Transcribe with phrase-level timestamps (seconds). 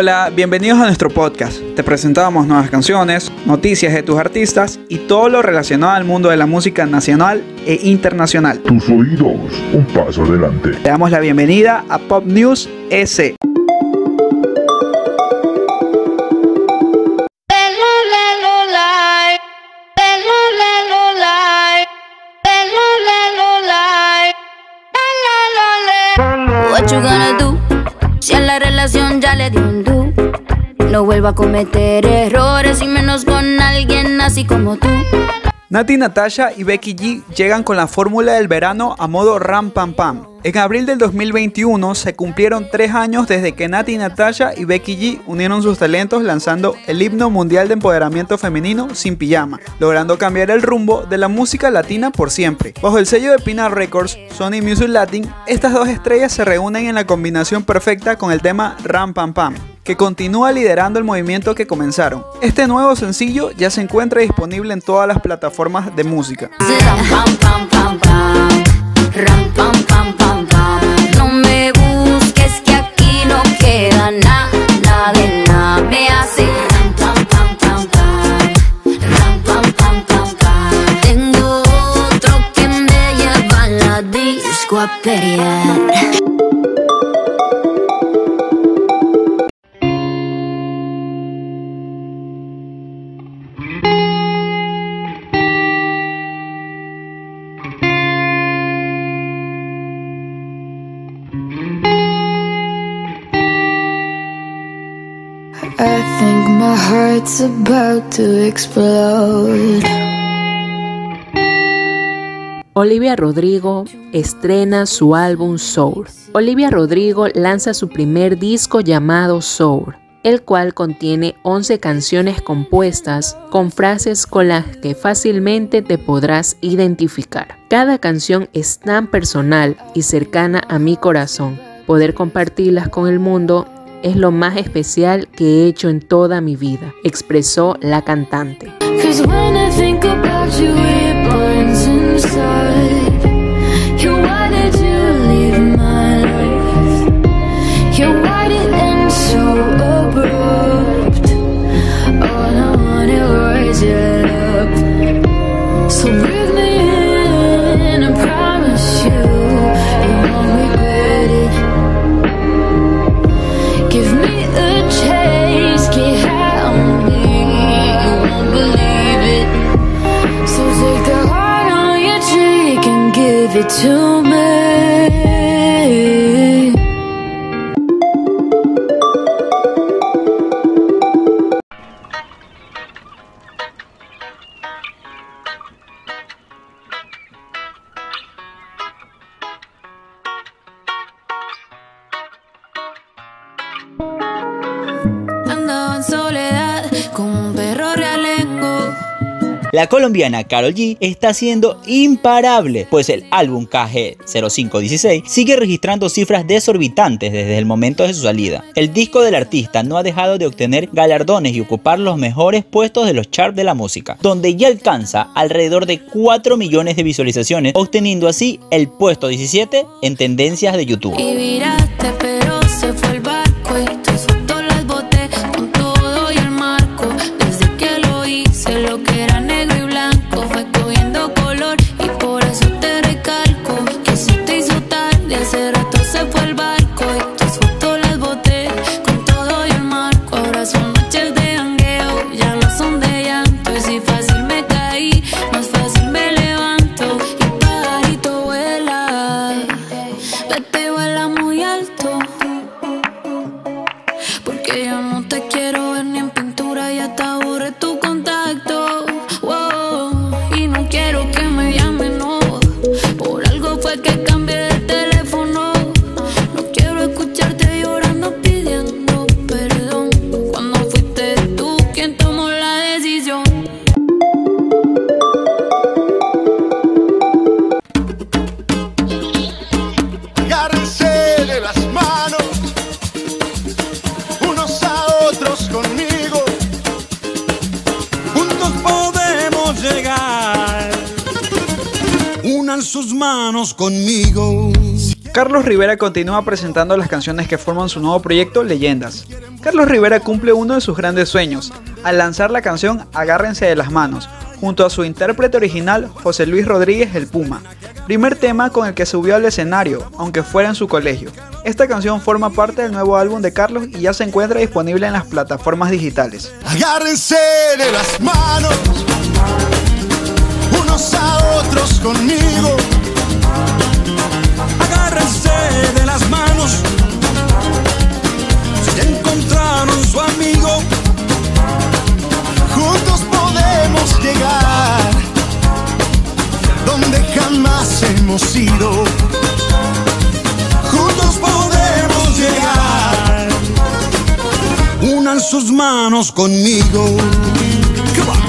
[0.00, 1.60] Hola, bienvenidos a nuestro podcast.
[1.74, 6.36] Te presentamos nuevas canciones, noticias de tus artistas y todo lo relacionado al mundo de
[6.36, 8.60] la música nacional e internacional.
[8.60, 9.34] Tus oídos,
[9.72, 10.70] un paso adelante.
[10.70, 13.34] Te damos la bienvenida a Pop News S.
[26.70, 27.58] What you gonna do?
[28.20, 29.87] Si a la relación ya le dio un.
[30.90, 34.88] No vuelva a cometer errores y menos con alguien así como tú.
[35.68, 39.92] Nati Natasha y Becky G llegan con la fórmula del verano a modo ram pam
[39.92, 40.26] pam.
[40.42, 45.20] En abril del 2021 se cumplieron tres años desde que Nati Natasha y Becky G
[45.26, 50.62] unieron sus talentos lanzando el himno mundial de empoderamiento femenino Sin Pijama, logrando cambiar el
[50.62, 52.72] rumbo de la música latina por siempre.
[52.80, 56.94] Bajo el sello de Pina Records, Sony Music Latin, estas dos estrellas se reúnen en
[56.94, 59.54] la combinación perfecta con el tema Ram Pam Pam
[59.88, 62.22] que continúa liderando el movimiento que comenzaron.
[62.42, 66.50] Este nuevo sencillo ya se encuentra disponible en todas las plataformas de música.
[105.80, 109.84] I think my heart's about to explode.
[112.72, 116.08] Olivia Rodrigo estrena su álbum Soul.
[116.32, 123.70] Olivia Rodrigo lanza su primer disco llamado Soul, el cual contiene 11 canciones compuestas con
[123.70, 127.56] frases con las que fácilmente te podrás identificar.
[127.70, 131.60] Cada canción es tan personal y cercana a mi corazón.
[131.86, 133.66] Poder compartirlas con el mundo
[134.02, 138.72] es lo más especial que he hecho en toda mi vida, expresó la cantante.
[199.88, 207.58] Colombiana Karol G está siendo imparable, pues el álbum KG0516 sigue registrando cifras desorbitantes desde
[207.58, 208.64] el momento de su salida.
[208.74, 213.06] El disco del artista no ha dejado de obtener galardones y ocupar los mejores puestos
[213.06, 217.72] de los charts de la música, donde ya alcanza alrededor de 4 millones de visualizaciones,
[217.74, 221.16] obteniendo así el puesto 17 en tendencias de YouTube.
[293.18, 294.72] Manos conmigo.
[295.32, 299.26] Carlos Rivera continúa presentando las canciones que forman su nuevo proyecto Leyendas.
[299.60, 301.72] Carlos Rivera cumple uno de sus grandes sueños,
[302.04, 304.28] al lanzar la canción Agárrense de las manos,
[304.60, 307.60] junto a su intérprete original José Luis Rodríguez el Puma,
[308.06, 311.32] primer tema con el que subió al escenario, aunque fuera en su colegio.
[311.64, 315.12] Esta canción forma parte del nuevo álbum de Carlos y ya se encuentra disponible en
[315.14, 316.52] las plataformas digitales.
[316.64, 317.36] Agárrense
[317.78, 318.74] de las manos,
[320.80, 322.76] unos a otros conmigo.
[324.80, 325.50] Agárrense
[325.94, 326.70] de las manos,
[328.84, 330.82] si encontraron su amigo,
[332.74, 335.10] juntos podemos llegar
[336.86, 339.04] donde jamás hemos ido.
[340.90, 343.48] Juntos podemos llegar.
[345.02, 347.16] Unan sus manos conmigo.
[348.16, 348.47] Come on.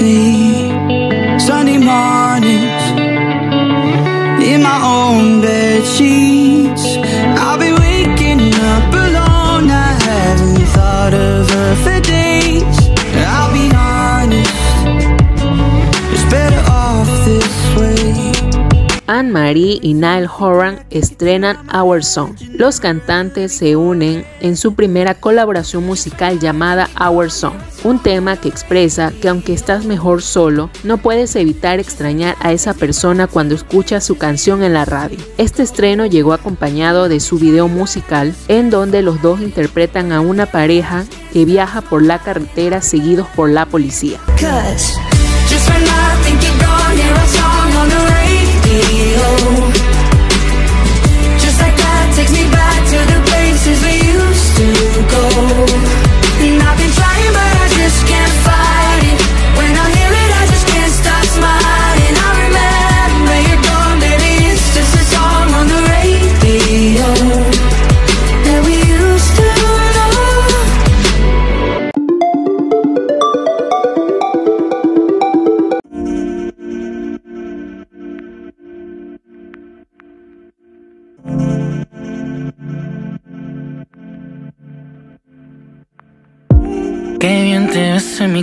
[0.00, 1.38] Me.
[1.38, 2.84] Sunday mornings,
[4.50, 6.31] in my own bed sheets.
[19.12, 22.34] Anne-Marie y Niall Horan estrenan Our Song.
[22.54, 27.52] Los cantantes se unen en su primera colaboración musical llamada Our Song,
[27.84, 32.72] un tema que expresa que aunque estás mejor solo, no puedes evitar extrañar a esa
[32.72, 35.18] persona cuando escuchas su canción en la radio.
[35.36, 40.46] Este estreno llegó acompañado de su video musical, en donde los dos interpretan a una
[40.46, 41.04] pareja
[41.34, 44.18] que viaja por la carretera seguidos por la policía.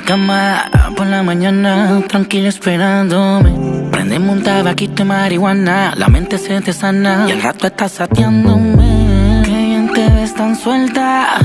[0.10, 3.52] Cama por la mañana, tranquila esperándome.
[3.92, 9.44] Prendeme un tabaquito y marihuana, la mente se te sana y el rato estás sateándome.
[9.46, 11.38] Qué bien te ves tan suelta,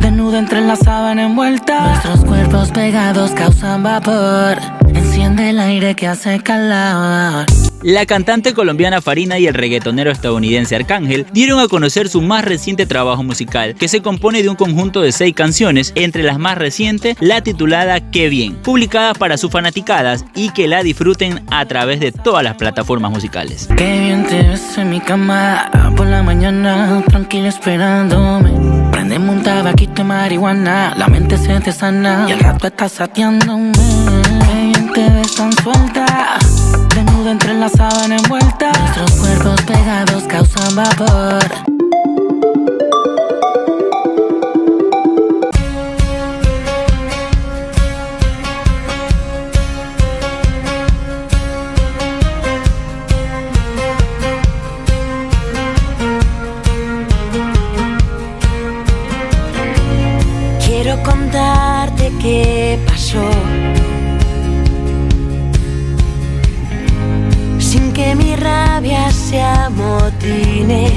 [0.00, 1.88] desnuda entre la sábana envuelta.
[1.88, 4.56] Nuestros cuerpos pegados causan vapor,
[4.94, 7.44] enciende el aire que hace calor.
[7.82, 12.86] La cantante colombiana Farina y el reggaetonero estadounidense Arcángel dieron a conocer su más reciente
[12.86, 17.16] trabajo musical, que se compone de un conjunto de seis canciones, entre las más recientes
[17.20, 22.12] la titulada Qué bien, publicada para sus fanaticadas y que la disfruten a través de
[22.12, 23.68] todas las plataformas musicales.
[23.76, 28.90] Qué bien te ves en mi cama por la mañana, tranquila esperándome.
[28.90, 33.72] Prendeme un tabaquito y marihuana, la mente se te sana y el rato estás sateándome.
[33.72, 36.38] Qué bien te ves tan suelta,
[37.30, 38.72] entre la sábana envuelta.
[38.72, 41.44] Nuestros cuerpos pegados causan vapor.
[60.64, 63.55] Quiero contarte qué pasó.
[68.36, 70.88] Rabia se amotine.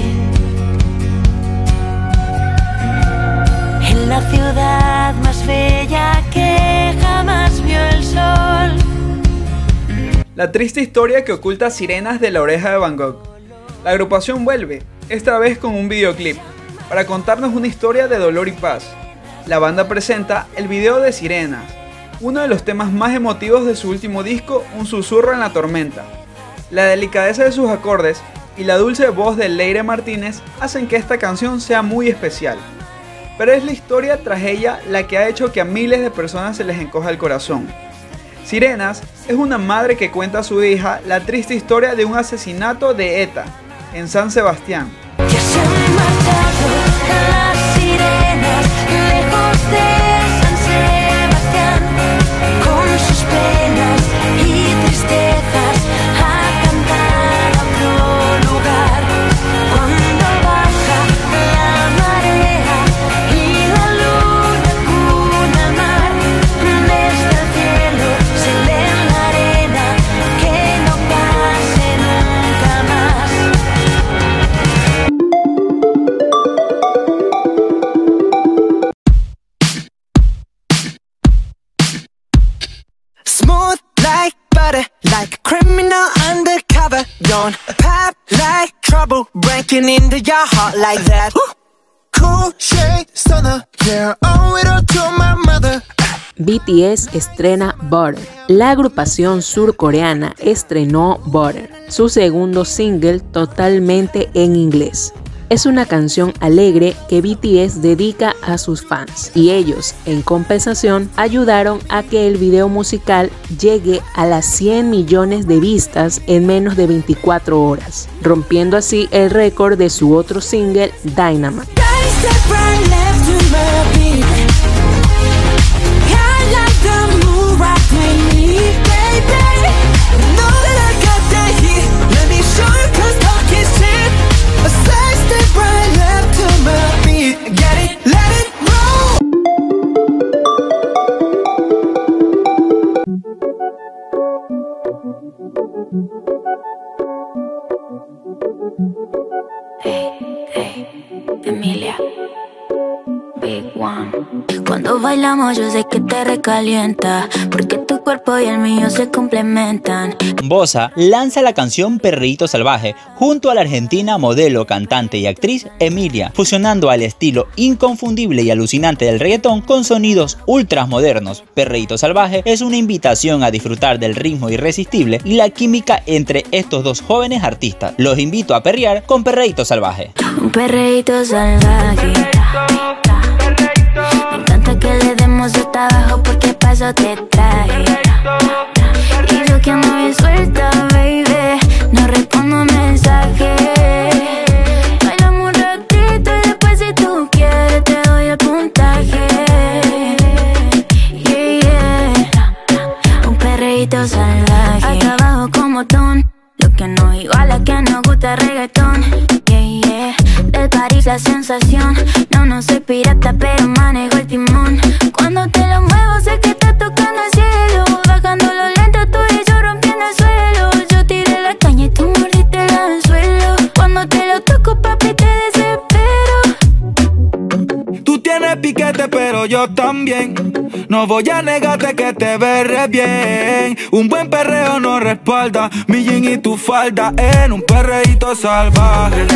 [3.90, 5.44] En la ciudad más
[6.32, 8.72] que jamás vio el sol.
[10.36, 13.22] La triste historia que oculta Sirenas de la oreja de Van Gogh.
[13.84, 16.38] La agrupación vuelve, esta vez con un videoclip,
[16.88, 18.86] para contarnos una historia de dolor y paz.
[19.48, 21.66] La banda presenta el video de Sirenas,
[22.22, 26.19] uno de los temas más emotivos de su último disco, Un susurro en la tormenta.
[26.72, 28.22] La delicadeza de sus acordes
[28.56, 32.60] y la dulce voz de Leire Martínez hacen que esta canción sea muy especial.
[33.40, 36.58] Pero es la historia tras ella la que ha hecho que a miles de personas
[36.58, 37.68] se les encoja el corazón.
[38.46, 42.94] Sirenas es una madre que cuenta a su hija la triste historia de un asesinato
[42.94, 43.46] de ETA
[43.94, 44.92] en San Sebastián.
[89.70, 91.32] Trouble, breaking into your heart like that.
[92.12, 95.82] Cool shade stunner, yeah, owe it all to my mother.
[96.38, 98.20] BTS estrena Butter.
[98.48, 105.14] La agrupación surcoreana estrenó Butter, su segundo single totalmente en inglés.
[105.50, 111.80] Es una canción alegre que BTS dedica a sus fans y ellos, en compensación, ayudaron
[111.90, 116.86] a que el video musical llegue a las 100 millones de vistas en menos de
[116.86, 121.74] 24 horas, rompiendo así el récord de su otro single Dynamite.
[151.50, 151.96] Emilia.
[153.42, 154.12] Big One.
[154.68, 157.78] Cuando bailamos yo sé que te recalienta, porque
[158.10, 160.16] cuerpo y el mío se complementan.
[160.44, 166.32] Bosa lanza la canción Perreíto Salvaje junto a la argentina modelo, cantante y actriz Emilia,
[166.34, 171.44] fusionando al estilo inconfundible y alucinante del reggaetón con sonidos ultras modernos.
[171.54, 176.84] Perreíto Salvaje es una invitación a disfrutar del ritmo irresistible y la química entre estos
[176.84, 177.94] dos jóvenes artistas.
[177.98, 180.14] Los invito a perrear con Perreíto Salvaje.
[180.42, 180.52] Un
[181.26, 182.14] salvaje.
[184.32, 187.86] Me encanta que le demos hasta abajo porque paso te traje.
[189.32, 191.60] Y yo que ando bien suelta, baby,
[191.94, 194.12] no respondo mensajes.
[195.06, 199.28] Bailamos un ratito y después si tú quieres te doy el puntaje.
[201.14, 203.28] Yeah, yeah.
[203.28, 204.86] Un perreíto salvaje.
[204.86, 206.30] Hasta abajo como ton.
[206.58, 209.06] Lo que nos iguala que nos gusta reggaetón.
[209.46, 210.16] Yeah, yeah.
[210.52, 211.96] Del París la sensación.
[212.62, 214.82] Soy pirata, pero manejo el timón.
[215.18, 217.86] Cuando te lo muevo, sé que está tocando el cielo.
[218.06, 220.70] Bajándolo lento, tú y yo rompiendo el suelo.
[220.90, 223.56] Yo tiré la caña y tú mordiste el anzuelo.
[223.74, 226.42] Cuando te lo toco, papi, te desespero.
[228.04, 230.36] Tú tienes piquete, pero yo también.
[230.90, 233.78] No voy a negarte que te veré bien.
[233.92, 239.28] Un buen perreo no respalda mi jean y tu falda en un perreíto salvaje.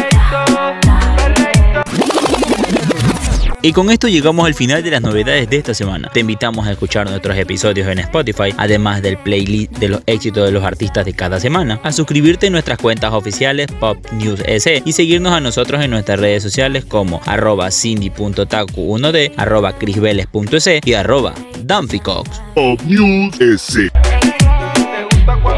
[3.66, 6.10] Y con esto llegamos al final de las novedades de esta semana.
[6.14, 10.52] Te invitamos a escuchar nuestros episodios en Spotify, además del playlist de los éxitos de
[10.52, 14.92] los artistas de cada semana, a suscribirte en nuestras cuentas oficiales Pop News S y
[14.92, 22.42] seguirnos a nosotros en nuestras redes sociales como arroba cindy.taku1d, arroba crisveles.es y arroba danficox.
[22.56, 23.90] Pop News S.
[23.94, 25.53] ¿Te gusta cuando